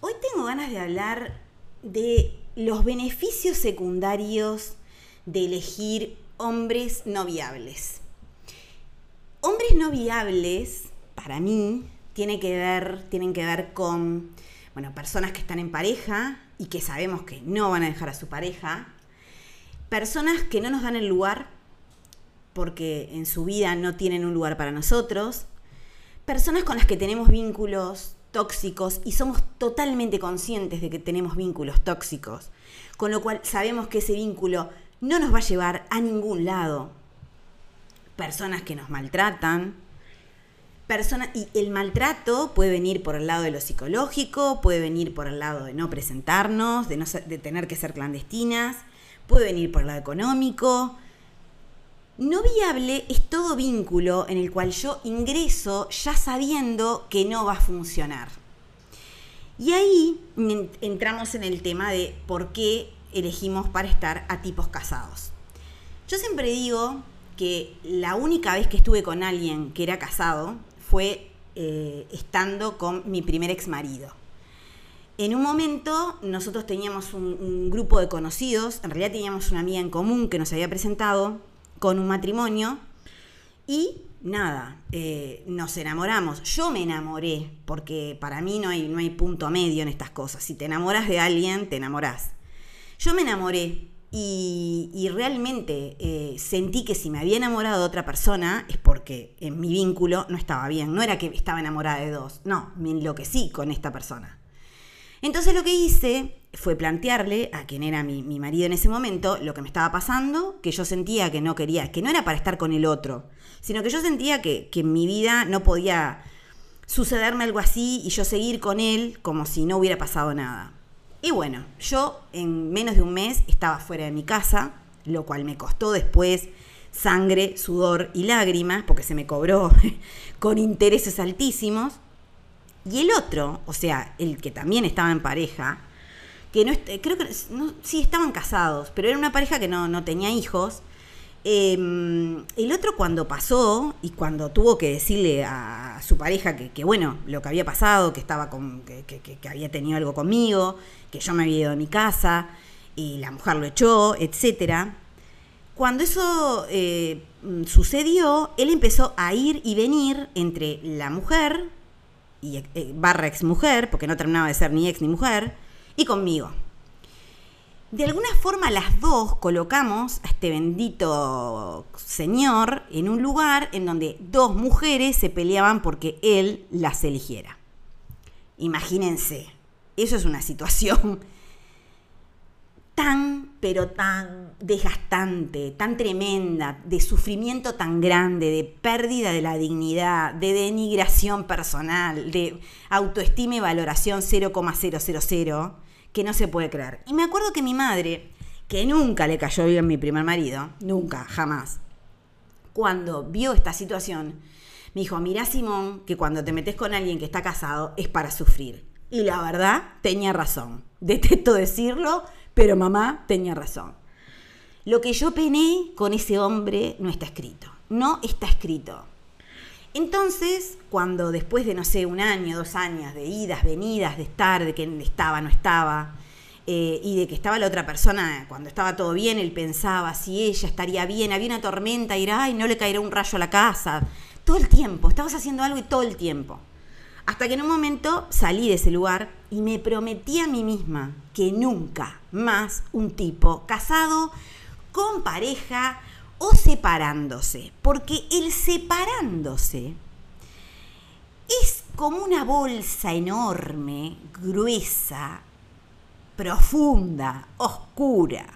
Hoy 0.00 0.12
tengo 0.22 0.46
ganas 0.46 0.70
de 0.70 0.78
hablar 0.78 1.40
de 1.82 2.38
los 2.54 2.84
beneficios 2.84 3.56
secundarios 3.56 4.74
de 5.26 5.46
elegir 5.46 6.16
hombres 6.36 7.02
no 7.04 7.24
viables. 7.24 8.00
Hombres 9.40 9.74
no 9.74 9.90
viables, 9.90 10.90
para 11.16 11.40
mí, 11.40 11.84
tiene 12.12 12.38
que 12.38 12.56
ver, 12.56 13.10
tienen 13.10 13.32
que 13.32 13.44
ver 13.44 13.72
con 13.72 14.30
bueno, 14.72 14.94
personas 14.94 15.32
que 15.32 15.40
están 15.40 15.58
en 15.58 15.72
pareja 15.72 16.40
y 16.58 16.66
que 16.66 16.80
sabemos 16.80 17.22
que 17.22 17.40
no 17.40 17.68
van 17.70 17.82
a 17.82 17.86
dejar 17.86 18.08
a 18.08 18.14
su 18.14 18.28
pareja, 18.28 18.94
personas 19.88 20.44
que 20.44 20.60
no 20.60 20.70
nos 20.70 20.82
dan 20.82 20.94
el 20.94 21.08
lugar 21.08 21.50
porque 22.52 23.08
en 23.14 23.26
su 23.26 23.46
vida 23.46 23.74
no 23.74 23.96
tienen 23.96 24.24
un 24.24 24.32
lugar 24.32 24.56
para 24.56 24.70
nosotros, 24.70 25.46
personas 26.24 26.62
con 26.62 26.76
las 26.76 26.86
que 26.86 26.96
tenemos 26.96 27.28
vínculos 27.28 28.14
tóxicos 28.38 29.00
y 29.04 29.10
somos 29.10 29.42
totalmente 29.58 30.20
conscientes 30.20 30.80
de 30.80 30.90
que 30.90 31.00
tenemos 31.00 31.34
vínculos 31.34 31.80
tóxicos, 31.80 32.50
con 32.96 33.10
lo 33.10 33.20
cual 33.20 33.40
sabemos 33.42 33.88
que 33.88 33.98
ese 33.98 34.12
vínculo 34.12 34.70
no 35.00 35.18
nos 35.18 35.34
va 35.34 35.38
a 35.38 35.48
llevar 35.48 35.86
a 35.90 36.00
ningún 36.00 36.44
lado. 36.44 36.92
Personas 38.14 38.62
que 38.62 38.76
nos 38.76 38.90
maltratan, 38.90 39.74
personas 40.86 41.30
y 41.34 41.48
el 41.52 41.70
maltrato 41.70 42.52
puede 42.54 42.70
venir 42.70 43.02
por 43.02 43.16
el 43.16 43.26
lado 43.26 43.42
de 43.42 43.50
lo 43.50 43.60
psicológico, 43.60 44.60
puede 44.60 44.78
venir 44.78 45.14
por 45.14 45.26
el 45.26 45.40
lado 45.40 45.64
de 45.64 45.74
no 45.74 45.90
presentarnos, 45.90 46.88
de, 46.88 46.96
de 47.26 47.38
tener 47.38 47.66
que 47.66 47.74
ser 47.74 47.92
clandestinas, 47.92 48.76
puede 49.26 49.46
venir 49.46 49.72
por 49.72 49.80
el 49.80 49.88
lado 49.88 49.98
económico, 49.98 50.96
no 52.18 52.42
viable 52.42 53.04
es 53.08 53.22
todo 53.30 53.54
vínculo 53.54 54.26
en 54.28 54.38
el 54.38 54.50
cual 54.50 54.72
yo 54.72 55.00
ingreso 55.04 55.88
ya 55.88 56.16
sabiendo 56.16 57.06
que 57.08 57.24
no 57.24 57.44
va 57.44 57.52
a 57.52 57.60
funcionar. 57.60 58.28
Y 59.56 59.72
ahí 59.72 60.20
entramos 60.80 61.34
en 61.36 61.44
el 61.44 61.62
tema 61.62 61.92
de 61.92 62.14
por 62.26 62.52
qué 62.52 62.90
elegimos 63.12 63.68
para 63.68 63.88
estar 63.88 64.26
a 64.28 64.42
tipos 64.42 64.68
casados. 64.68 65.30
Yo 66.08 66.18
siempre 66.18 66.50
digo 66.50 67.02
que 67.36 67.76
la 67.84 68.16
única 68.16 68.54
vez 68.54 68.66
que 68.66 68.76
estuve 68.76 69.04
con 69.04 69.22
alguien 69.22 69.72
que 69.72 69.84
era 69.84 69.98
casado 70.00 70.56
fue 70.90 71.30
eh, 71.54 72.06
estando 72.12 72.78
con 72.78 73.08
mi 73.08 73.22
primer 73.22 73.50
ex 73.50 73.68
marido. 73.68 74.12
En 75.18 75.34
un 75.34 75.42
momento 75.42 76.16
nosotros 76.22 76.66
teníamos 76.66 77.14
un 77.14 77.70
grupo 77.70 78.00
de 78.00 78.08
conocidos, 78.08 78.80
en 78.82 78.90
realidad 78.90 79.12
teníamos 79.12 79.50
una 79.50 79.60
amiga 79.60 79.80
en 79.80 79.90
común 79.90 80.28
que 80.28 80.38
nos 80.38 80.52
había 80.52 80.68
presentado, 80.68 81.38
con 81.78 81.98
un 81.98 82.08
matrimonio 82.08 82.78
y 83.66 84.02
nada, 84.22 84.80
eh, 84.92 85.44
nos 85.46 85.76
enamoramos. 85.76 86.42
Yo 86.42 86.70
me 86.70 86.82
enamoré, 86.82 87.50
porque 87.64 88.16
para 88.20 88.40
mí 88.40 88.58
no 88.58 88.70
hay, 88.70 88.88
no 88.88 88.98
hay 88.98 89.10
punto 89.10 89.50
medio 89.50 89.82
en 89.82 89.88
estas 89.88 90.10
cosas. 90.10 90.42
Si 90.42 90.54
te 90.54 90.64
enamoras 90.64 91.08
de 91.08 91.20
alguien, 91.20 91.68
te 91.68 91.76
enamorás. 91.76 92.30
Yo 92.98 93.14
me 93.14 93.22
enamoré 93.22 93.88
y, 94.10 95.10
realmente 95.12 95.96
eh, 95.98 96.36
sentí 96.38 96.84
que 96.84 96.94
si 96.94 97.10
me 97.10 97.18
había 97.18 97.36
enamorado 97.36 97.80
de 97.80 97.86
otra 97.86 98.04
persona 98.04 98.64
es 98.68 98.78
porque 98.78 99.36
en 99.40 99.60
mi 99.60 99.68
vínculo 99.68 100.26
no 100.28 100.36
estaba 100.36 100.66
bien. 100.68 100.94
No 100.94 101.02
era 101.02 101.18
que 101.18 101.26
estaba 101.26 101.60
enamorada 101.60 102.00
de 102.00 102.10
dos, 102.10 102.40
no, 102.44 102.72
me 102.76 102.90
enloquecí 102.90 103.50
con 103.50 103.70
esta 103.70 103.92
persona. 103.92 104.37
Entonces 105.22 105.54
lo 105.54 105.64
que 105.64 105.74
hice 105.74 106.34
fue 106.54 106.76
plantearle 106.76 107.50
a 107.52 107.66
quien 107.66 107.82
era 107.82 108.02
mi, 108.02 108.22
marido 108.38 108.66
en 108.66 108.72
ese 108.72 108.88
momento 108.88 109.38
lo 109.38 109.54
que 109.54 109.62
me 109.62 109.68
estaba 109.68 109.92
pasando, 109.92 110.60
que 110.62 110.70
yo 110.70 110.84
sentía 110.84 111.30
que 111.30 111.40
no 111.40 111.54
quería, 111.54 111.92
que 111.92 112.02
no 112.02 112.10
era 112.10 112.24
para 112.24 112.38
estar 112.38 112.58
con 112.58 112.72
el 112.72 112.86
otro, 112.86 113.24
sino 113.60 113.82
que 113.82 113.90
yo 113.90 114.00
sentía 114.00 114.40
que, 114.42 114.68
que 114.70 114.80
en 114.80 114.92
mi 114.92 115.06
vida 115.06 115.44
no 115.44 115.62
podía 115.62 116.22
sucederme 116.86 117.44
algo 117.44 117.58
así 117.58 118.00
y 118.04 118.10
yo 118.10 118.24
seguir 118.24 118.60
con 118.60 118.80
él 118.80 119.18
como 119.22 119.44
si 119.44 119.66
no 119.66 119.76
hubiera 119.76 119.98
pasado 119.98 120.32
nada. 120.34 120.72
Y 121.20 121.32
bueno, 121.32 121.64
yo 121.80 122.20
en 122.32 122.72
menos 122.72 122.94
de 122.96 123.02
un 123.02 123.12
mes 123.12 123.42
estaba 123.48 123.78
fuera 123.78 124.04
de 124.04 124.12
mi 124.12 124.22
casa, 124.22 124.72
lo 125.04 125.26
cual 125.26 125.44
me 125.44 125.56
costó 125.56 125.90
después 125.92 126.48
sangre, 126.92 127.56
sudor 127.56 128.10
y 128.14 128.24
lágrimas, 128.24 128.84
porque 128.84 129.02
se 129.02 129.14
me 129.14 129.26
cobró 129.26 129.70
con 130.38 130.58
intereses 130.58 131.18
altísimos. 131.20 131.94
Y 132.90 133.00
el 133.00 133.10
otro, 133.10 133.60
o 133.66 133.72
sea, 133.72 134.14
el 134.18 134.38
que 134.38 134.50
también 134.50 134.84
estaba 134.84 135.10
en 135.10 135.20
pareja, 135.20 135.78
que 136.52 136.64
no, 136.64 136.72
creo 137.02 137.18
que 137.18 137.28
sí 137.82 138.00
estaban 138.00 138.32
casados, 138.32 138.90
pero 138.94 139.08
era 139.08 139.18
una 139.18 139.32
pareja 139.32 139.58
que 139.58 139.68
no, 139.68 140.04
tenía 140.04 140.30
hijos. 140.30 140.82
Em, 141.44 142.44
el 142.56 142.72
otro 142.72 142.96
cuando 142.96 143.28
pasó 143.28 143.94
y 144.02 144.10
cuando 144.10 144.50
tuvo 144.50 144.76
que 144.76 144.92
decirle 144.92 145.44
a 145.44 146.00
su 146.04 146.16
pareja 146.16 146.56
que, 146.56 146.84
bueno, 146.84 147.18
lo 147.26 147.42
que 147.42 147.48
había 147.48 147.64
pasado, 147.64 148.12
que 148.12 148.20
estaba 148.20 148.50
con, 148.50 148.82
que, 148.82 149.04
que, 149.04 149.48
había 149.48 149.70
tenido 149.70 149.96
algo 149.96 150.14
conmigo, 150.14 150.76
que 151.10 151.20
yo 151.20 151.34
me 151.34 151.44
había 151.44 151.58
ido 151.58 151.70
de 151.70 151.76
mi 151.76 151.86
casa 151.86 152.48
y 152.96 153.18
la 153.18 153.30
mujer 153.30 153.56
lo 153.56 153.66
echó, 153.66 154.14
etcétera. 154.16 154.96
Cuando 155.74 156.02
eso 156.02 156.66
eh, 156.70 157.22
sucedió, 157.66 158.50
él 158.56 158.70
empezó 158.70 159.14
a 159.16 159.32
ir 159.34 159.60
y 159.64 159.76
venir 159.76 160.28
entre 160.34 160.80
la 160.82 161.08
mujer 161.08 161.68
y 162.40 162.58
eh, 162.74 162.92
barra 162.94 163.26
ex 163.26 163.42
mujer, 163.42 163.90
porque 163.90 164.06
no 164.06 164.16
terminaba 164.16 164.48
de 164.48 164.54
ser 164.54 164.72
ni 164.72 164.88
ex 164.88 165.00
ni 165.00 165.08
mujer, 165.08 165.54
y 165.96 166.04
conmigo. 166.04 166.50
De 167.90 168.04
alguna 168.04 168.28
forma 168.40 168.70
las 168.70 169.00
dos 169.00 169.36
colocamos 169.36 170.20
a 170.22 170.28
este 170.28 170.50
bendito 170.50 171.86
señor 171.96 172.82
en 172.90 173.08
un 173.08 173.22
lugar 173.22 173.70
en 173.72 173.86
donde 173.86 174.18
dos 174.20 174.54
mujeres 174.54 175.16
se 175.16 175.30
peleaban 175.30 175.80
porque 175.80 176.18
él 176.22 176.66
las 176.70 177.02
eligiera. 177.04 177.56
Imagínense, 178.58 179.46
eso 179.96 180.16
es 180.16 180.26
una 180.26 180.42
situación 180.42 181.20
tan, 182.98 183.52
pero 183.60 183.90
tan 183.90 184.54
desgastante, 184.58 185.70
tan 185.70 185.96
tremenda, 185.96 186.80
de 186.84 187.00
sufrimiento 187.00 187.76
tan 187.76 188.00
grande, 188.00 188.50
de 188.50 188.64
pérdida 188.64 189.30
de 189.30 189.40
la 189.40 189.56
dignidad, 189.56 190.34
de 190.34 190.52
denigración 190.52 191.44
personal, 191.44 192.32
de 192.32 192.60
autoestima 192.90 193.54
y 193.54 193.60
valoración 193.60 194.20
0,000 194.20 195.70
que 196.12 196.24
no 196.24 196.32
se 196.32 196.48
puede 196.48 196.70
creer. 196.70 196.98
Y 197.06 197.14
me 197.14 197.22
acuerdo 197.22 197.52
que 197.52 197.62
mi 197.62 197.72
madre, 197.72 198.32
que 198.66 198.84
nunca 198.84 199.28
le 199.28 199.38
cayó 199.38 199.66
bien 199.66 199.86
mi 199.86 199.96
primer 199.96 200.24
marido, 200.24 200.70
nunca, 200.80 201.22
jamás, 201.22 201.78
cuando 202.72 203.22
vio 203.22 203.52
esta 203.52 203.72
situación, 203.72 204.40
me 204.96 205.02
dijo, 205.02 205.20
mira 205.20 205.44
Simón, 205.44 206.02
que 206.04 206.16
cuando 206.16 206.42
te 206.42 206.52
metes 206.52 206.74
con 206.74 206.94
alguien 206.94 207.20
que 207.20 207.26
está 207.26 207.42
casado 207.42 207.94
es 207.96 208.08
para 208.08 208.32
sufrir. 208.32 208.88
Y 209.08 209.22
la 209.22 209.40
verdad, 209.40 209.84
tenía 210.02 210.32
razón. 210.32 210.82
Detesto 211.00 211.54
decirlo, 211.54 212.24
pero 212.58 212.74
mamá 212.74 213.22
tenía 213.28 213.54
razón. 213.54 213.92
Lo 214.84 215.00
que 215.00 215.12
yo 215.12 215.30
pené 215.30 215.92
con 215.94 216.12
ese 216.12 216.40
hombre 216.40 216.96
no 216.98 217.08
está 217.08 217.26
escrito. 217.26 217.70
No 217.88 218.18
está 218.24 218.48
escrito. 218.48 219.04
Entonces, 219.94 220.76
cuando 220.90 221.30
después 221.30 221.66
de, 221.66 221.74
no 221.74 221.84
sé, 221.84 222.04
un 222.04 222.18
año, 222.18 222.58
dos 222.58 222.74
años 222.74 223.14
de 223.14 223.24
idas, 223.26 223.62
venidas, 223.62 224.16
de 224.16 224.24
estar, 224.24 224.64
de 224.64 224.74
que 224.74 224.82
estaba, 225.00 225.40
no 225.40 225.48
estaba, 225.48 226.16
eh, 226.66 227.00
y 227.00 227.14
de 227.14 227.28
que 227.28 227.36
estaba 227.36 227.60
la 227.60 227.68
otra 227.68 227.86
persona, 227.86 228.46
cuando 228.48 228.68
estaba 228.68 228.96
todo 228.96 229.12
bien, 229.12 229.38
él 229.38 229.52
pensaba 229.52 230.12
si 230.14 230.42
ella 230.42 230.66
estaría 230.66 231.06
bien, 231.06 231.32
había 231.32 231.46
una 231.46 231.60
tormenta, 231.60 232.18
y 232.18 232.26
no 232.54 232.66
le 232.66 232.76
caerá 232.76 232.98
un 232.98 233.12
rayo 233.12 233.36
a 233.36 233.38
la 233.38 233.50
casa. 233.50 234.02
Todo 234.42 234.56
el 234.56 234.68
tiempo, 234.68 235.08
estabas 235.08 235.34
haciendo 235.34 235.62
algo 235.62 235.78
y 235.78 235.82
todo 235.82 236.02
el 236.02 236.16
tiempo. 236.16 236.58
Hasta 237.24 237.46
que 237.46 237.54
en 237.54 237.62
un 237.62 237.68
momento 237.68 238.26
salí 238.30 238.66
de 238.66 238.74
ese 238.74 238.90
lugar 238.90 239.28
y 239.48 239.62
me 239.62 239.78
prometí 239.78 240.40
a 240.40 240.48
mí 240.48 240.64
misma 240.64 241.12
que 241.32 241.52
nunca 241.52 242.17
más 242.32 242.82
un 242.92 243.10
tipo 243.10 243.64
casado, 243.66 244.32
con 244.92 245.22
pareja, 245.22 246.00
o 246.38 246.54
separándose, 246.54 247.72
porque 247.82 248.24
el 248.30 248.52
separándose 248.52 249.94
es 251.62 251.84
como 251.96 252.18
una 252.18 252.44
bolsa 252.44 253.12
enorme, 253.12 254.16
gruesa, 254.40 255.40
profunda, 256.36 257.48
oscura, 257.56 258.46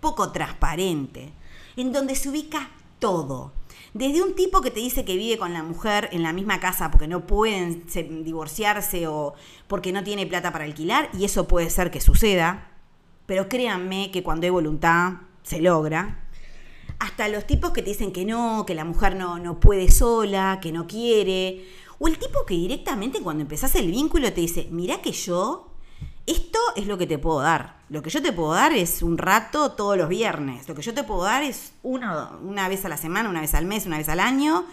poco 0.00 0.30
transparente, 0.30 1.32
en 1.76 1.92
donde 1.92 2.14
se 2.14 2.28
ubica 2.28 2.70
todo. 3.00 3.52
Desde 3.94 4.22
un 4.22 4.34
tipo 4.34 4.60
que 4.60 4.70
te 4.70 4.80
dice 4.80 5.04
que 5.04 5.16
vive 5.16 5.38
con 5.38 5.52
la 5.52 5.62
mujer 5.62 6.08
en 6.12 6.22
la 6.22 6.32
misma 6.32 6.60
casa 6.60 6.90
porque 6.90 7.08
no 7.08 7.26
pueden 7.26 7.84
divorciarse 8.24 9.06
o 9.06 9.34
porque 9.66 9.92
no 9.92 10.04
tiene 10.04 10.26
plata 10.26 10.52
para 10.52 10.64
alquilar, 10.64 11.08
y 11.18 11.24
eso 11.24 11.48
puede 11.48 11.70
ser 11.70 11.90
que 11.90 12.00
suceda, 12.00 12.68
pero 13.26 13.48
créanme 13.48 14.10
que 14.10 14.22
cuando 14.22 14.44
hay 14.44 14.50
voluntad 14.50 15.14
se 15.42 15.60
logra. 15.60 16.26
Hasta 16.98 17.28
los 17.28 17.46
tipos 17.46 17.72
que 17.72 17.82
te 17.82 17.90
dicen 17.90 18.12
que 18.12 18.24
no, 18.24 18.64
que 18.66 18.74
la 18.74 18.84
mujer 18.84 19.16
no, 19.16 19.38
no 19.38 19.60
puede 19.60 19.90
sola, 19.90 20.58
que 20.62 20.72
no 20.72 20.86
quiere. 20.86 21.66
O 21.98 22.08
el 22.08 22.18
tipo 22.18 22.44
que 22.46 22.54
directamente 22.54 23.20
cuando 23.20 23.42
empezás 23.42 23.74
el 23.74 23.90
vínculo 23.90 24.32
te 24.32 24.40
dice, 24.40 24.68
mirá 24.70 25.00
que 25.00 25.12
yo 25.12 25.74
esto 26.26 26.58
es 26.74 26.86
lo 26.86 26.96
que 26.96 27.06
te 27.06 27.18
puedo 27.18 27.40
dar. 27.40 27.82
Lo 27.90 28.02
que 28.02 28.10
yo 28.10 28.22
te 28.22 28.32
puedo 28.32 28.52
dar 28.52 28.72
es 28.72 29.02
un 29.02 29.18
rato 29.18 29.72
todos 29.72 29.98
los 29.98 30.08
viernes. 30.08 30.66
Lo 30.68 30.74
que 30.74 30.82
yo 30.82 30.94
te 30.94 31.04
puedo 31.04 31.24
dar 31.24 31.42
es 31.42 31.74
una, 31.82 32.30
una 32.42 32.68
vez 32.68 32.84
a 32.84 32.88
la 32.88 32.96
semana, 32.96 33.28
una 33.28 33.42
vez 33.42 33.54
al 33.54 33.66
mes, 33.66 33.84
una 33.84 33.98
vez 33.98 34.08
al 34.08 34.20
año, 34.20 34.64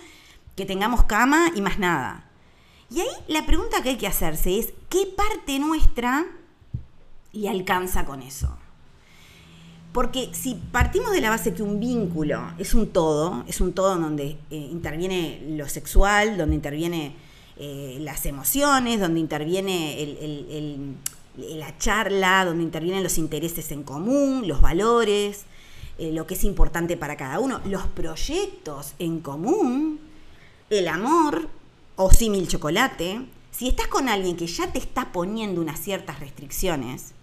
que 0.56 0.66
tengamos 0.66 1.04
cama 1.04 1.52
y 1.54 1.62
más 1.62 1.78
nada. 1.78 2.30
Y 2.90 3.02
ahí 3.02 3.10
la 3.28 3.46
pregunta 3.46 3.82
que 3.84 3.90
hay 3.90 3.98
que 3.98 4.08
hacerse 4.08 4.60
es, 4.60 4.74
¿qué 4.90 5.06
parte 5.16 5.60
nuestra 5.60 6.26
le 7.34 7.50
alcanza 7.50 8.06
con 8.06 8.22
eso? 8.22 8.58
Porque 9.94 10.30
si 10.34 10.56
partimos 10.56 11.12
de 11.12 11.22
la 11.22 11.30
base 11.30 11.54
que 11.54 11.64
un 11.64 11.80
vínculo 11.80 12.42
es 12.58 12.74
un 12.74 12.88
todo, 12.88 13.44
es 13.48 13.60
un 13.60 13.74
todo 13.74 13.98
donde 13.98 14.38
eh, 14.50 14.56
interviene 14.56 15.42
lo 15.50 15.68
sexual, 15.68 16.38
donde 16.38 16.56
interviene 16.56 17.14
eh, 17.58 17.98
las 18.00 18.26
emociones, 18.26 19.02
donde 19.02 19.20
interviene 19.20 20.98
la 21.38 21.78
charla, 21.78 22.46
donde 22.46 22.64
intervienen 22.64 23.04
los 23.04 23.18
intereses 23.18 23.72
en 23.72 23.84
común, 23.84 24.48
los 24.48 24.62
valores, 24.62 25.46
eh, 25.98 26.12
lo 26.12 26.26
que 26.26 26.34
es 26.34 26.44
importante 26.44 26.98
para 26.98 27.18
cada 27.18 27.40
uno, 27.40 27.62
los 27.66 27.86
proyectos 27.88 28.94
en 28.98 29.20
común, 29.20 30.00
el 30.70 30.88
amor 30.88 31.50
o 31.98 32.12
símil 32.12 32.48
chocolate. 32.48 33.22
Si 33.52 33.68
estás 33.68 33.88
con 33.88 34.08
alguien 34.08 34.38
que 34.38 34.48
ya 34.48 34.72
te 34.72 34.80
está 34.80 35.12
poniendo 35.12 35.62
unas 35.62 35.80
ciertas 35.80 36.20
restricciones, 36.20 37.14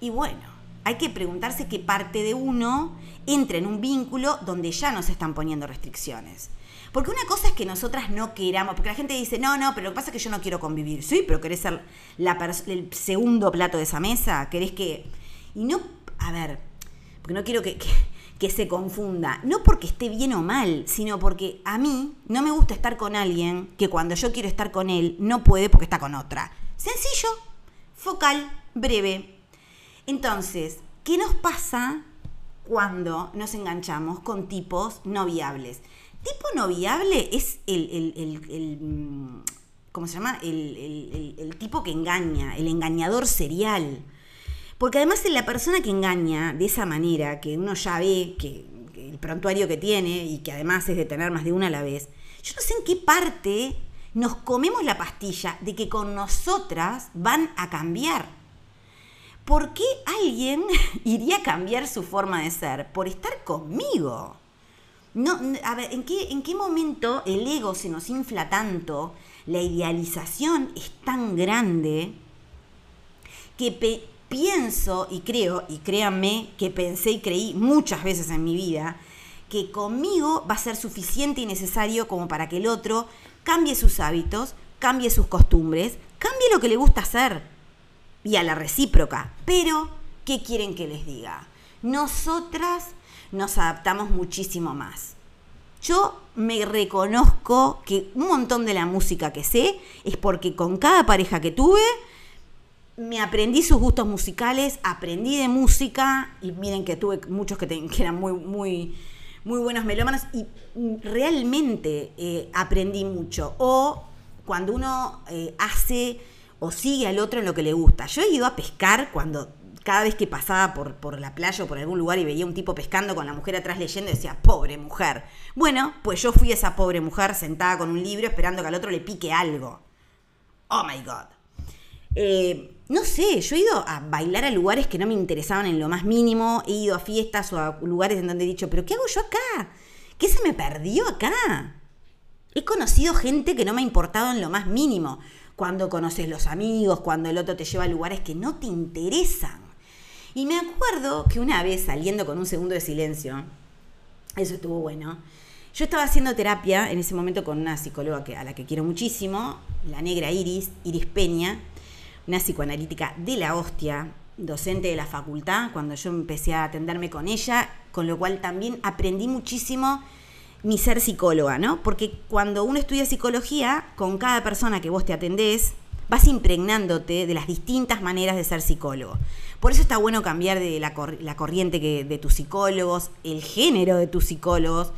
y 0.00 0.10
bueno, 0.10 0.42
hay 0.84 0.96
que 0.96 1.08
preguntarse 1.08 1.66
qué 1.66 1.78
parte 1.78 2.22
de 2.22 2.34
uno 2.34 2.96
entra 3.26 3.58
en 3.58 3.66
un 3.66 3.80
vínculo 3.80 4.38
donde 4.44 4.70
ya 4.70 4.92
nos 4.92 5.08
están 5.08 5.34
poniendo 5.34 5.66
restricciones. 5.66 6.50
Porque 6.92 7.10
una 7.10 7.24
cosa 7.26 7.48
es 7.48 7.54
que 7.54 7.66
nosotras 7.66 8.10
no 8.10 8.34
queramos, 8.34 8.74
porque 8.74 8.90
la 8.90 8.94
gente 8.94 9.14
dice, 9.14 9.38
no, 9.38 9.56
no, 9.56 9.74
pero 9.74 9.84
lo 9.84 9.90
que 9.90 9.96
pasa 9.96 10.10
es 10.10 10.12
que 10.12 10.18
yo 10.20 10.30
no 10.30 10.40
quiero 10.40 10.60
convivir. 10.60 11.02
Sí, 11.02 11.24
pero 11.26 11.40
querés 11.40 11.60
ser 11.60 11.82
el 12.18 12.88
segundo 12.92 13.50
plato 13.50 13.78
de 13.78 13.82
esa 13.82 13.98
mesa, 13.98 14.48
querés 14.48 14.72
que... 14.72 15.06
Y 15.56 15.64
no, 15.64 15.80
a 16.18 16.30
ver, 16.30 16.60
porque 17.20 17.34
no 17.34 17.42
quiero 17.42 17.62
que, 17.62 17.78
que 18.38 18.50
se 18.50 18.68
confunda, 18.68 19.40
no 19.42 19.62
porque 19.62 19.86
esté 19.86 20.08
bien 20.08 20.34
o 20.34 20.42
mal, 20.42 20.84
sino 20.86 21.18
porque 21.18 21.62
a 21.64 21.78
mí 21.78 22.14
no 22.28 22.42
me 22.42 22.50
gusta 22.50 22.74
estar 22.74 22.96
con 22.96 23.16
alguien 23.16 23.70
que 23.78 23.88
cuando 23.88 24.14
yo 24.14 24.32
quiero 24.32 24.48
estar 24.48 24.70
con 24.70 24.90
él 24.90 25.16
no 25.18 25.42
puede 25.42 25.70
porque 25.70 25.84
está 25.84 25.98
con 25.98 26.14
otra. 26.14 26.52
Sencillo, 26.76 27.28
focal, 27.96 28.50
breve. 28.74 29.33
Entonces, 30.06 30.78
¿qué 31.02 31.16
nos 31.16 31.34
pasa 31.34 32.02
cuando 32.66 33.30
nos 33.34 33.54
enganchamos 33.54 34.20
con 34.20 34.48
tipos 34.48 35.00
no 35.04 35.24
viables? 35.24 35.80
Tipo 36.22 36.46
no 36.54 36.68
viable 36.68 37.28
es 37.32 37.60
el, 37.66 38.78
mm, 38.80 39.42
¿cómo 39.92 40.06
se 40.06 40.14
llama? 40.14 40.38
El, 40.42 41.56
tipo 41.58 41.82
que 41.82 41.90
engaña, 41.90 42.56
el 42.56 42.68
engañador 42.68 43.26
serial. 43.26 44.02
Porque 44.76 44.98
además 44.98 45.22
la 45.30 45.46
persona 45.46 45.80
que 45.80 45.90
engaña 45.90 46.52
de 46.52 46.66
esa 46.66 46.84
manera, 46.84 47.40
que 47.40 47.56
uno 47.56 47.74
ya 47.74 47.98
ve 47.98 48.36
que, 48.38 48.66
el 48.94 49.18
prontuario 49.18 49.68
que 49.68 49.76
tiene 49.76 50.24
y 50.24 50.38
que 50.38 50.52
además 50.52 50.88
es 50.88 50.96
de 50.96 51.04
tener 51.04 51.30
más 51.30 51.44
de 51.44 51.52
una 51.52 51.66
a 51.68 51.70
la 51.70 51.82
vez, 51.82 52.08
yo 52.42 52.54
no 52.56 52.62
sé 52.62 52.74
en 52.78 52.84
qué 52.84 52.96
parte 52.96 53.76
nos 54.14 54.36
comemos 54.36 54.82
la 54.84 54.98
pastilla 54.98 55.58
de 55.60 55.74
que 55.74 55.88
con 55.88 56.14
nosotras 56.14 57.10
van 57.14 57.50
a 57.56 57.70
cambiar. 57.70 58.43
¿Por 59.44 59.74
qué 59.74 59.84
alguien 60.22 60.64
iría 61.04 61.36
a 61.36 61.42
cambiar 61.42 61.86
su 61.86 62.02
forma 62.02 62.42
de 62.42 62.50
ser? 62.50 62.92
Por 62.92 63.08
estar 63.08 63.44
conmigo. 63.44 64.36
No, 65.12 65.38
a 65.62 65.74
ver, 65.74 65.92
¿en 65.92 66.02
qué, 66.02 66.32
¿en 66.32 66.42
qué 66.42 66.54
momento 66.54 67.22
el 67.24 67.46
ego 67.46 67.74
se 67.74 67.88
nos 67.88 68.08
infla 68.10 68.50
tanto? 68.50 69.14
La 69.46 69.60
idealización 69.60 70.72
es 70.74 70.90
tan 71.04 71.36
grande 71.36 72.14
que 73.56 73.70
pienso 74.28 75.06
y 75.10 75.20
creo, 75.20 75.64
y 75.68 75.78
créanme 75.78 76.50
que 76.58 76.70
pensé 76.70 77.12
y 77.12 77.20
creí 77.20 77.54
muchas 77.54 78.02
veces 78.02 78.30
en 78.30 78.42
mi 78.42 78.56
vida, 78.56 78.96
que 79.48 79.70
conmigo 79.70 80.44
va 80.50 80.56
a 80.56 80.58
ser 80.58 80.74
suficiente 80.74 81.42
y 81.42 81.46
necesario 81.46 82.08
como 82.08 82.26
para 82.26 82.48
que 82.48 82.56
el 82.56 82.66
otro 82.66 83.06
cambie 83.44 83.76
sus 83.76 84.00
hábitos, 84.00 84.54
cambie 84.80 85.10
sus 85.10 85.28
costumbres, 85.28 85.96
cambie 86.18 86.48
lo 86.52 86.58
que 86.58 86.68
le 86.68 86.76
gusta 86.76 87.02
hacer. 87.02 87.53
Y 88.24 88.36
a 88.36 88.42
la 88.42 88.56
recíproca. 88.56 89.32
Pero, 89.44 89.90
¿qué 90.24 90.42
quieren 90.42 90.74
que 90.74 90.88
les 90.88 91.06
diga? 91.06 91.46
Nosotras 91.82 92.88
nos 93.30 93.58
adaptamos 93.58 94.10
muchísimo 94.10 94.74
más. 94.74 95.14
Yo 95.82 96.18
me 96.34 96.64
reconozco 96.64 97.82
que 97.84 98.10
un 98.14 98.28
montón 98.28 98.64
de 98.64 98.72
la 98.72 98.86
música 98.86 99.32
que 99.32 99.44
sé 99.44 99.78
es 100.04 100.16
porque 100.16 100.56
con 100.56 100.78
cada 100.78 101.04
pareja 101.04 101.40
que 101.40 101.50
tuve 101.50 101.82
me 102.96 103.20
aprendí 103.20 103.62
sus 103.62 103.78
gustos 103.78 104.06
musicales, 104.06 104.78
aprendí 104.82 105.36
de 105.36 105.48
música 105.48 106.36
y 106.40 106.52
miren 106.52 106.84
que 106.84 106.96
tuve 106.96 107.20
muchos 107.28 107.58
que, 107.58 107.66
eran 107.98 108.14
muy, 108.14 108.32
muy, 108.32 108.94
muy 109.44 109.58
buenos 109.58 109.84
melómanos 109.84 110.22
y 110.32 110.46
realmente 111.02 112.12
eh, 112.16 112.50
aprendí 112.54 113.04
mucho. 113.04 113.54
O 113.58 114.04
cuando 114.46 114.72
uno 114.72 115.20
eh, 115.28 115.54
hace 115.58 116.20
o 116.64 116.70
sigue 116.70 117.06
al 117.06 117.18
otro 117.18 117.40
en 117.40 117.46
lo 117.46 117.54
que 117.54 117.62
le 117.62 117.72
gusta. 117.72 118.06
Yo 118.06 118.22
he 118.22 118.28
ido 118.30 118.46
a 118.46 118.56
pescar 118.56 119.10
cuando 119.12 119.52
cada 119.82 120.04
vez 120.04 120.14
que 120.14 120.26
pasaba 120.26 120.72
por, 120.72 120.94
por 120.94 121.20
la 121.20 121.34
playa 121.34 121.62
o 121.62 121.66
por 121.66 121.78
algún 121.78 121.98
lugar 121.98 122.18
y 122.18 122.24
veía 122.24 122.46
un 122.46 122.54
tipo 122.54 122.74
pescando 122.74 123.14
con 123.14 123.26
la 123.26 123.34
mujer 123.34 123.56
atrás 123.56 123.78
leyendo, 123.78 124.10
decía, 124.10 124.38
pobre 124.40 124.78
mujer. 124.78 125.24
Bueno, 125.54 125.92
pues 126.02 126.22
yo 126.22 126.32
fui 126.32 126.52
esa 126.52 126.74
pobre 126.74 127.02
mujer 127.02 127.34
sentada 127.34 127.76
con 127.76 127.90
un 127.90 128.02
libro 128.02 128.26
esperando 128.26 128.62
que 128.62 128.68
al 128.68 128.74
otro 128.74 128.90
le 128.90 129.00
pique 129.00 129.30
algo. 129.30 129.82
Oh 130.68 130.84
my 130.84 131.02
god. 131.04 131.26
Eh, 132.14 132.78
no 132.88 133.04
sé, 133.04 133.40
yo 133.42 133.56
he 133.56 133.60
ido 133.60 133.84
a 133.86 134.00
bailar 134.00 134.46
a 134.46 134.50
lugares 134.50 134.86
que 134.86 134.98
no 134.98 135.06
me 135.06 135.14
interesaban 135.14 135.66
en 135.66 135.78
lo 135.78 135.88
más 135.90 136.04
mínimo, 136.04 136.62
he 136.66 136.72
ido 136.72 136.94
a 136.94 136.98
fiestas 136.98 137.52
o 137.52 137.58
a 137.58 137.78
lugares 137.82 138.18
en 138.18 138.28
donde 138.28 138.44
he 138.44 138.48
dicho, 138.48 138.70
pero 138.70 138.86
¿qué 138.86 138.94
hago 138.94 139.06
yo 139.06 139.20
acá? 139.20 139.68
¿Qué 140.16 140.28
se 140.28 140.42
me 140.42 140.54
perdió 140.54 141.06
acá? 141.08 141.80
He 142.54 142.64
conocido 142.64 143.14
gente 143.14 143.56
que 143.56 143.64
no 143.64 143.74
me 143.74 143.82
ha 143.82 143.84
importado 143.84 144.30
en 144.30 144.40
lo 144.40 144.48
más 144.48 144.66
mínimo. 144.66 145.18
Cuando 145.56 145.88
conoces 145.88 146.28
los 146.28 146.46
amigos, 146.46 147.00
cuando 147.00 147.28
el 147.30 147.38
otro 147.38 147.56
te 147.56 147.64
lleva 147.64 147.84
a 147.84 147.88
lugares 147.88 148.20
que 148.20 148.34
no 148.34 148.56
te 148.56 148.66
interesan. 148.66 149.60
Y 150.34 150.46
me 150.46 150.58
acuerdo 150.58 151.26
que 151.26 151.40
una 151.40 151.62
vez 151.62 151.84
saliendo 151.84 152.26
con 152.26 152.38
un 152.38 152.46
segundo 152.46 152.74
de 152.74 152.80
silencio, 152.80 153.44
eso 154.36 154.54
estuvo 154.54 154.80
bueno, 154.80 155.18
yo 155.74 155.84
estaba 155.84 156.04
haciendo 156.04 156.36
terapia 156.36 156.90
en 156.92 157.00
ese 157.00 157.16
momento 157.16 157.42
con 157.42 157.60
una 157.60 157.76
psicóloga 157.76 158.22
que, 158.22 158.36
a 158.36 158.44
la 158.44 158.54
que 158.54 158.64
quiero 158.64 158.84
muchísimo, 158.84 159.58
la 159.88 160.02
negra 160.02 160.30
Iris, 160.30 160.70
Iris 160.84 161.06
Peña, 161.06 161.60
una 162.28 162.38
psicoanalítica 162.38 163.14
de 163.16 163.36
la 163.36 163.56
hostia, 163.56 164.12
docente 164.36 164.88
de 164.88 164.96
la 164.96 165.06
facultad, 165.06 165.72
cuando 165.72 165.96
yo 165.96 166.10
empecé 166.10 166.54
a 166.54 166.64
atenderme 166.64 167.10
con 167.10 167.26
ella, 167.26 167.68
con 167.90 168.06
lo 168.06 168.18
cual 168.18 168.40
también 168.40 168.78
aprendí 168.82 169.26
muchísimo 169.26 170.02
mi 170.64 170.78
ser 170.78 171.00
psicóloga, 171.00 171.58
¿no? 171.58 171.82
Porque 171.82 172.12
cuando 172.28 172.64
uno 172.64 172.78
estudia 172.78 173.04
psicología, 173.04 173.84
con 173.96 174.16
cada 174.18 174.42
persona 174.42 174.80
que 174.80 174.90
vos 174.90 175.04
te 175.04 175.12
atendés, 175.12 175.74
vas 176.08 176.26
impregnándote 176.26 177.26
de 177.26 177.34
las 177.34 177.46
distintas 177.46 178.02
maneras 178.02 178.34
de 178.34 178.44
ser 178.44 178.62
psicólogo. 178.62 179.18
Por 179.60 179.72
eso 179.72 179.82
está 179.82 179.98
bueno 179.98 180.22
cambiar 180.22 180.58
de 180.58 180.80
la, 180.80 180.94
corriente 180.94 181.80
que, 181.80 182.04
de 182.04 182.18
tus 182.18 182.34
psicólogos, 182.34 183.10
el 183.24 183.42
género 183.42 183.98
de 183.98 184.06
tus 184.06 184.24
psicólogos, 184.24 184.92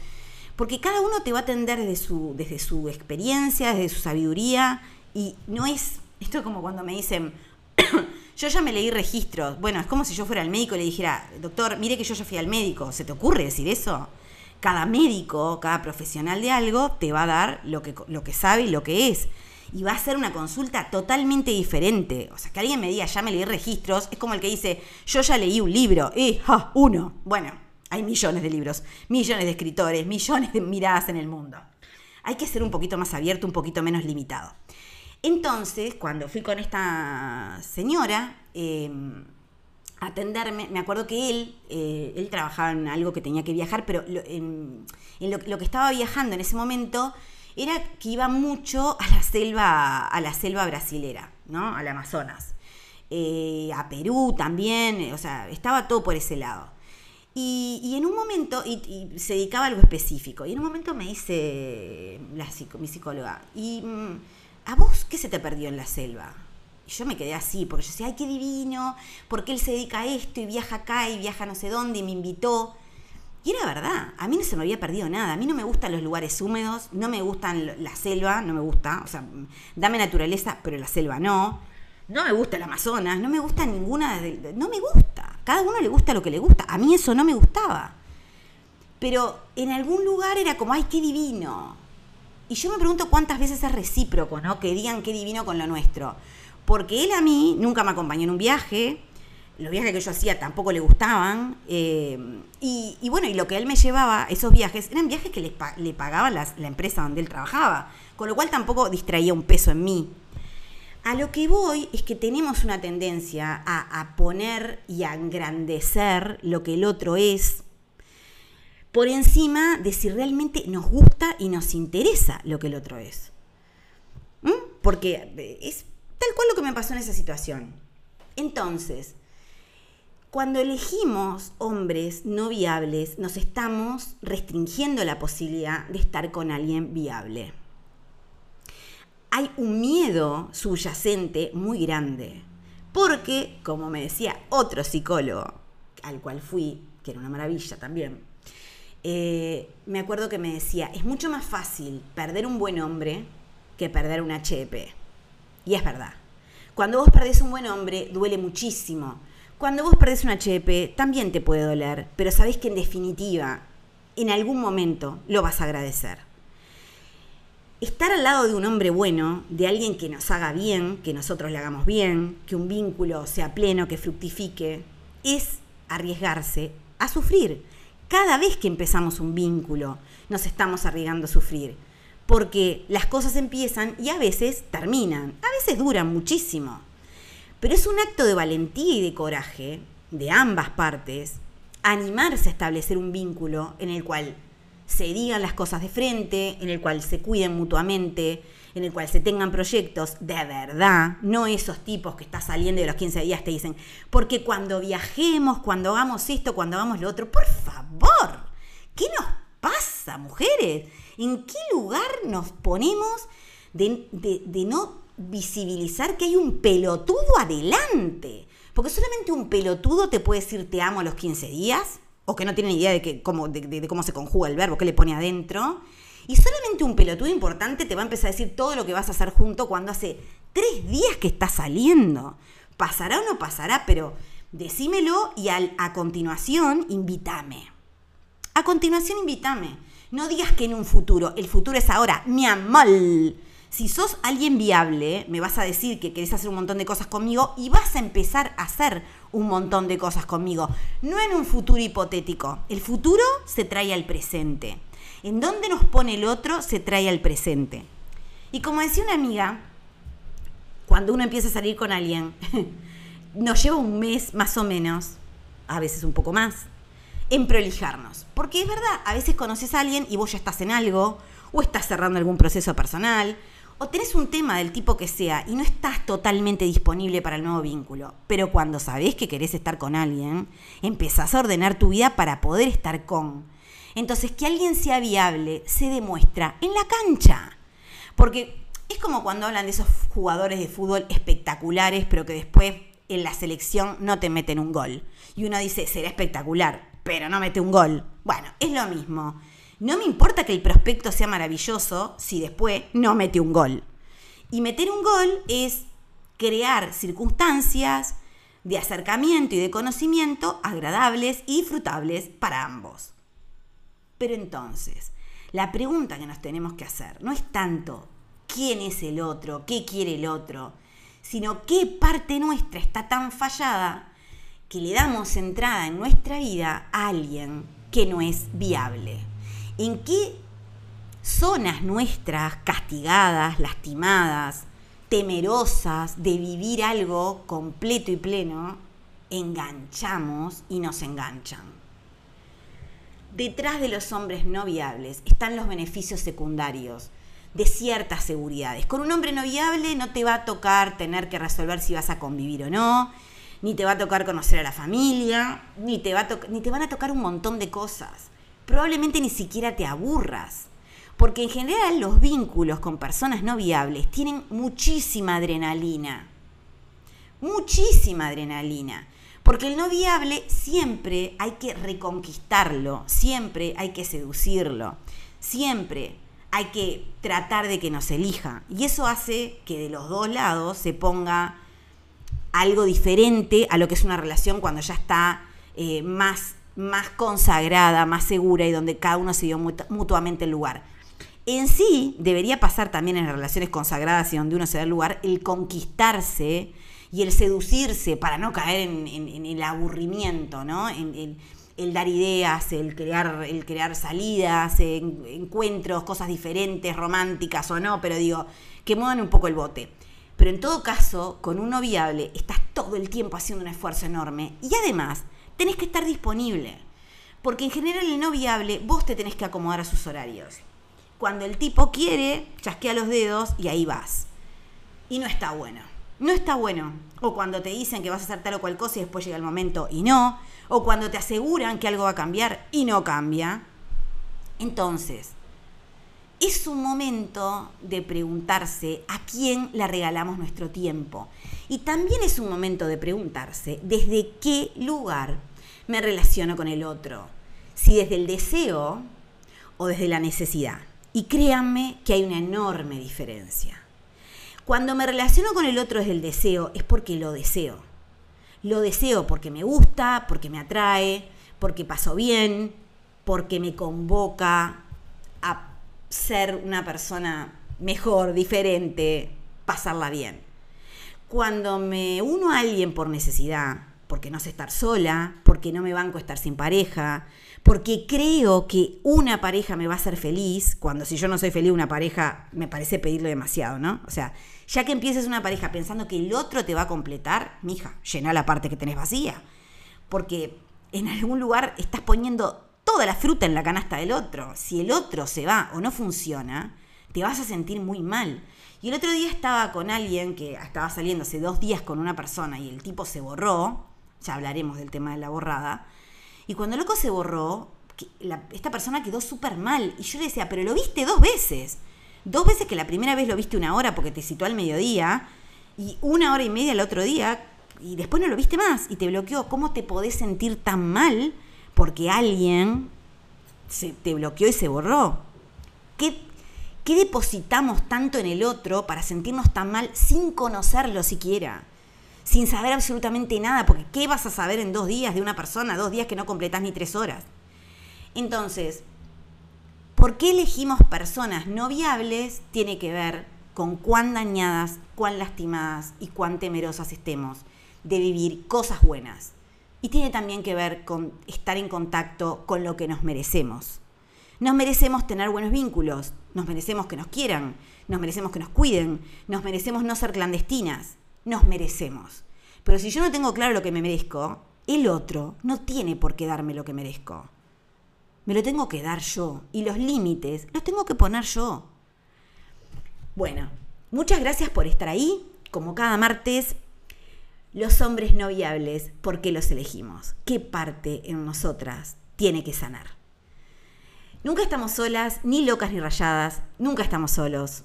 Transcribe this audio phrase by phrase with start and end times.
[0.55, 4.83] porque cada uno te va a atender desde su, desde su experiencia, desde su sabiduría,
[5.15, 7.33] y no es, esto es como cuando me dicen,
[8.37, 10.85] yo ya me leí registros, bueno, es como si yo fuera el médico y le
[10.85, 14.09] dijera, doctor, mire que yo ya fui al médico, ¿se te ocurre decir eso?
[14.61, 18.63] Cada médico, cada profesional de algo te va a dar lo que, lo que sabe
[18.63, 19.29] y lo que es
[19.73, 22.29] y va a ser una consulta totalmente diferente.
[22.33, 24.81] O sea, que alguien me diga, ya me leí registros, es como el que dice,
[25.07, 26.13] yo ya leí un libro,
[26.45, 27.15] ja, uno.
[27.25, 27.53] Bueno,
[27.91, 31.59] hay millones de libros, millones de escritores, millones de miradas en el mundo.
[32.23, 34.53] Hay que ser un poquito más abierto, un poquito menos limitado.
[35.23, 39.25] Entonces, cuando fui con esta señora, em,
[40.01, 40.69] atenderme.
[40.71, 44.87] Me acuerdo que él, eh, él trabajaba en algo que tenía que viajar, pero en,
[45.21, 47.15] lo, que estaba viajando en ese momento
[47.57, 51.75] era que iba mucho a la selva, a la selva brasilera, ¿no?
[51.75, 52.55] Al Amazonas.
[53.09, 56.77] Eh, a Perú también, o sea, estaba todo por ese lado.
[57.39, 61.05] Y, en un momento, y, se dedicaba a algo específico, y en un momento me
[61.05, 62.47] dice la,
[62.79, 64.19] mi psicóloga, ¿y mm,
[64.65, 66.35] a vos qué se te perdió en la selva?
[66.89, 68.97] Yo me quedé así, porque yo decía, ay, qué divino,
[69.29, 72.03] porque él se dedica a esto y viaja acá y viaja no sé dónde y
[72.03, 72.77] me invitó.
[73.47, 75.33] Y era verdad, a mí no se me había perdido nada.
[75.33, 78.61] A mí no me gustan los lugares húmedos, no me gustan la selva, no me
[78.61, 79.03] gusta.
[79.05, 79.25] O sea,
[79.77, 81.61] dame naturaleza, pero la selva no.
[82.09, 84.21] No me gusta el Amazonas, no me gusta ninguna.
[84.55, 85.39] No me gusta.
[85.45, 86.65] Cada uno le gusta lo que le gusta.
[86.69, 87.95] A mí eso no me gustaba.
[88.99, 91.77] Pero en algún lugar era como, ay, qué divino.
[92.49, 94.59] Y yo me pregunto cuántas veces es recíproco, ¿no?
[94.59, 96.17] Que digan qué divino con lo nuestro
[96.67, 99.01] porque él a mí nunca me acompañó en un viaje,
[99.59, 102.19] los viajes que yo hacía tampoco le gustaban, eh,
[102.61, 106.31] y, bueno, y lo que él me llevaba, esos viajes, eran viajes que le, pagaba
[106.31, 110.11] la empresa donde él trabajaba, con lo cual tampoco distraía un peso en mí.
[111.07, 116.65] A lo que voy es que tenemos una tendencia a, poner y a engrandecer lo
[116.65, 117.63] que el otro es,
[118.91, 123.31] por encima de si realmente nos gusta y nos interesa lo que el otro es.
[124.43, 124.51] ¿Mm?
[124.83, 125.85] Porque es
[126.27, 127.73] Tal cual lo que me pasó en esa situación.
[128.35, 129.15] Entonces,
[130.33, 137.53] cuando elegimos hombres no viables, nos estamos restringiendo la posibilidad de estar con alguien viable.
[139.31, 142.43] Hay un miedo subyacente muy grande,
[142.93, 145.55] porque, como me decía otro psicólogo,
[146.03, 148.21] al cual fui, que era una maravilla también,
[149.05, 153.27] eh, me acuerdo que me decía, es mucho más fácil perder un buen hombre
[153.79, 154.96] que perder un HP.
[155.67, 156.15] Y es verdad.
[156.75, 159.19] Cuando vos perdés un buen hombre, duele muchísimo.
[159.59, 163.63] Cuando vos perdés un HP, también te puede doler, pero sabés que en definitiva,
[164.15, 166.19] en algún momento lo vas a agradecer.
[167.81, 171.51] Estar al lado de un hombre bueno, de alguien que nos haga bien, que nosotros
[171.51, 174.85] le hagamos bien, que un vínculo sea pleno, que fructifique,
[175.25, 175.59] es
[175.89, 177.65] arriesgarse a sufrir.
[178.09, 181.77] Cada vez que empezamos un vínculo, nos estamos arriesgando a sufrir
[182.27, 186.81] porque las cosas empiezan y a veces terminan, a veces duran muchísimo.
[187.61, 189.81] Pero es un acto de valentía y de coraje
[190.11, 191.35] de ambas partes
[191.83, 194.35] animarse a establecer un vínculo en el cual
[194.87, 198.43] se digan las cosas de frente, en el cual se cuiden mutuamente,
[198.75, 202.87] en el cual se tengan proyectos de verdad, no esos tipos que estás saliendo de
[202.87, 203.75] los 15 días te dicen,
[204.11, 208.41] porque cuando viajemos, cuando hagamos esto, cuando hagamos lo otro, por favor,
[208.95, 209.27] ¿qué nos
[209.61, 210.89] pasa, mujeres?
[211.19, 213.29] ¿En qué lugar nos ponemos
[213.73, 214.09] de,
[214.67, 218.47] no visibilizar que hay un pelotudo adelante?
[218.75, 222.45] Porque solamente un pelotudo te puede decir te amo a los 15 días, o que
[222.45, 225.81] no tiene idea de, cómo, de, cómo se conjuga el verbo, qué le pone adentro.
[226.27, 229.09] Y solamente un pelotudo importante te va a empezar a decir todo lo que vas
[229.09, 230.19] a hacer junto cuando hace
[230.53, 232.37] tres días que está saliendo.
[232.77, 234.15] Pasará o no pasará, pero
[234.51, 237.71] decímelo y a continuación invítame.
[238.55, 239.86] A continuación invítame.
[240.13, 242.87] No digas que en un futuro, el futuro es ahora, mi amor.
[243.71, 247.09] Si sos alguien viable, me vas a decir que querés hacer un montón de cosas
[247.09, 250.69] conmigo y vas a empezar a hacer un montón de cosas conmigo.
[251.03, 252.61] No en un futuro hipotético.
[252.69, 254.79] El futuro se trae al presente.
[255.25, 257.85] En donde nos pone el otro se trae al presente.
[258.53, 259.61] Y como decía una amiga,
[260.87, 262.33] cuando uno empieza a salir con alguien,
[263.35, 265.15] nos lleva un mes más o menos,
[265.67, 266.67] a veces un poco más,
[267.31, 268.27] en prolijarnos.
[268.35, 271.19] Porque es verdad, a veces conoces a alguien y vos ya estás en algo,
[271.53, 273.37] o estás cerrando algún proceso personal,
[273.79, 277.45] o tenés un tema del tipo que sea y no estás totalmente disponible para el
[277.45, 278.15] nuevo vínculo.
[278.27, 280.49] Pero cuando sabés que querés estar con alguien,
[280.81, 283.45] empezás a ordenar tu vida para poder estar con.
[283.95, 287.51] Entonces, que alguien sea viable se demuestra en la cancha.
[288.15, 292.77] Porque es como cuando hablan de esos jugadores de fútbol espectaculares, pero que después
[293.09, 295.03] en la selección no te meten un gol.
[295.35, 298.05] Y uno dice, será espectacular pero no mete un gol.
[298.25, 299.41] Bueno, es lo mismo.
[299.79, 303.85] No me importa que el prospecto sea maravilloso si después no mete un gol.
[304.51, 305.85] Y meter un gol es
[306.37, 308.17] crear circunstancias
[308.65, 313.13] de acercamiento y de conocimiento agradables y disfrutables para ambos.
[314.19, 315.13] Pero entonces,
[315.53, 318.09] la pregunta que nos tenemos que hacer no es tanto
[318.49, 320.73] quién es el otro, qué quiere el otro,
[321.23, 324.13] sino qué parte nuestra está tan fallada
[324.69, 329.19] que le damos entrada en nuestra vida a alguien que no es viable.
[329.79, 330.35] ¿En qué
[331.23, 334.65] zonas nuestras castigadas, lastimadas,
[335.09, 338.77] temerosas de vivir algo completo y pleno,
[339.31, 341.65] enganchamos y nos enganchan.
[343.35, 347.11] Detrás de los hombres no viables están los beneficios secundarios
[347.55, 348.87] de ciertas seguridades.
[348.87, 352.09] Con un hombre no viable no te va a tocar tener que resolver si vas
[352.09, 353.13] a convivir o no,
[353.63, 356.83] ni te va a tocar conocer a la familia, ni te, va ni te van
[356.83, 358.29] a tocar un montón de cosas.
[358.65, 360.67] Probablemente ni siquiera te aburras.
[361.17, 366.27] Porque en general los vínculos con personas no viables tienen muchísima adrenalina.
[367.41, 369.07] Muchísima adrenalina.
[369.43, 374.97] Porque el no viable siempre hay que reconquistarlo, siempre hay que seducirlo,
[375.39, 376.17] siempre
[376.51, 378.65] hay que tratar de que nos elija.
[378.69, 381.61] Y eso hace que de los dos lados se ponga
[382.61, 385.43] algo diferente a lo que es una relación cuando ya está
[385.77, 390.83] eh, más, más consagrada, más segura y donde cada uno se dio mutuamente el lugar.
[391.45, 394.91] En sí, debería pasar también en las relaciones consagradas y donde uno se da el
[394.91, 396.73] lugar, el conquistarse
[397.13, 400.89] y el seducirse para no caer en, el aburrimiento, ¿no?
[400.89, 401.39] En,
[401.77, 408.17] el dar ideas, el crear, el crear salidas, encuentros, cosas diferentes, románticas o no, pero
[408.17, 408.47] digo,
[408.85, 409.91] que muevan un poco el bote.
[410.37, 414.53] Pero en todo caso, con un viable, estás todo el tiempo haciendo un esfuerzo enorme
[414.61, 415.25] y además
[415.57, 416.79] tenés que estar disponible.
[417.43, 420.57] Porque en general el no viable, vos te tenés que acomodar a sus horarios.
[421.19, 424.27] Cuando el tipo quiere, chasquea los dedos y ahí vas.
[425.09, 425.81] Y no está bueno.
[426.19, 426.93] No está bueno.
[427.21, 429.37] O cuando te dicen que vas a hacer tal o cual cosa y después llega
[429.37, 430.39] el momento y no.
[430.69, 433.63] O cuando te aseguran que algo va a cambiar y no cambia.
[434.59, 435.36] Entonces,
[436.41, 441.29] es un momento de preguntarse a quién le regalamos nuestro tiempo.
[441.69, 445.37] Y también es un momento de preguntarse desde qué lugar
[445.87, 447.29] me relaciono con el otro.
[447.75, 449.03] Si desde el deseo
[449.77, 450.79] o desde la necesidad.
[451.13, 453.81] Y créanme que hay una enorme diferencia.
[454.65, 457.79] Cuando me relaciono con el otro desde el deseo, es porque lo deseo.
[458.63, 461.29] Lo deseo porque me gusta, porque me atrae,
[461.59, 462.75] porque paso bien,
[463.25, 464.81] porque me convoca
[465.41, 465.76] a
[466.17, 469.31] ser una persona mejor, diferente,
[469.65, 470.41] pasarla bien.
[471.29, 475.93] Cuando me uno a alguien por necesidad, porque no sé estar sola, porque no me
[475.93, 477.27] banco estar sin pareja,
[477.63, 481.51] porque creo que una pareja me va a hacer feliz, cuando si yo no soy
[481.51, 484.01] feliz una pareja me parece pedirle demasiado, ¿no?
[484.07, 484.33] O sea,
[484.69, 488.33] ya que empieces una pareja pensando que el otro te va a completar, mija, llena
[488.33, 489.43] la parte que tenés vacía,
[490.09, 490.57] porque
[490.93, 494.53] en algún lugar estás poniendo toda la fruta en la canasta del otro.
[494.55, 496.75] Si el otro se va o no funciona,
[497.13, 498.43] te vas a sentir muy mal.
[498.81, 502.15] Y el otro día estaba con alguien que estaba saliendo hace dos días con una
[502.15, 503.85] persona y el tipo se borró,
[504.23, 505.87] ya hablaremos del tema de la borrada,
[506.47, 507.73] y cuando el loco se borró,
[508.53, 509.95] esta persona quedó súper mal.
[509.99, 511.79] Y yo le decía, pero lo viste dos veces.
[512.25, 515.29] Dos veces que la primera vez lo viste una hora porque te citó al mediodía
[515.77, 517.45] y una hora y media el otro día
[517.81, 519.49] y después no lo viste más y te bloqueó.
[519.49, 521.35] ¿Cómo te podés sentir tan mal
[521.77, 522.91] porque alguien
[523.69, 525.19] se, te bloqueó y se borró?
[525.97, 526.21] ¿Qué,
[526.83, 531.63] ¿Qué depositamos tanto en el otro para sentirnos tan mal sin conocerlo siquiera?
[532.27, 535.77] sin saber absolutamente nada, porque ¿qué vas a saber en dos días de una persona?
[535.77, 537.23] Dos días que no completás ni tres horas.
[538.17, 538.83] Entonces,
[539.95, 542.43] ¿por qué elegimos personas no viables?
[542.51, 547.39] Tiene que ver con cuán dañadas, cuán lastimadas y cuán temerosas estemos
[547.85, 549.31] de vivir cosas buenas.
[549.87, 553.79] Y tiene también que ver con estar en contacto con lo que nos merecemos.
[554.41, 557.55] Nos merecemos tener buenos vínculos, nos merecemos que nos quieran,
[557.87, 562.25] nos merecemos que nos cuiden, nos merecemos no ser clandestinas, nos merecemos.
[562.65, 566.17] Pero si yo no tengo claro lo que me merezco, el otro no tiene por
[566.17, 567.29] qué darme lo que merezco.
[568.25, 571.63] Me lo tengo que dar yo y los límites los tengo que poner yo.
[573.15, 573.51] Bueno,
[573.93, 575.25] muchas gracias por estar ahí.
[575.53, 576.57] Como cada martes,
[577.57, 580.15] los hombres no viables, ¿por qué los elegimos?
[580.27, 582.87] ¿Qué parte en nosotras tiene que sanar?
[584.23, 587.63] Nunca estamos solas, ni locas ni rayadas, nunca estamos solos.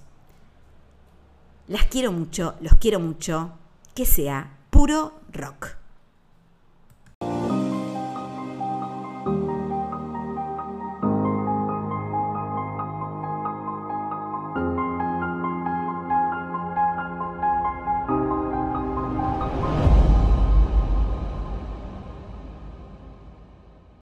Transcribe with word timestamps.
Las 1.68 1.88
quiero 1.88 2.14
mucho, 2.14 2.56
los 2.62 2.76
quiero 2.76 3.02
mucho. 3.02 3.52
Que 3.94 4.06
sea 4.06 4.58
puro 4.70 5.20
rock. 5.30 5.81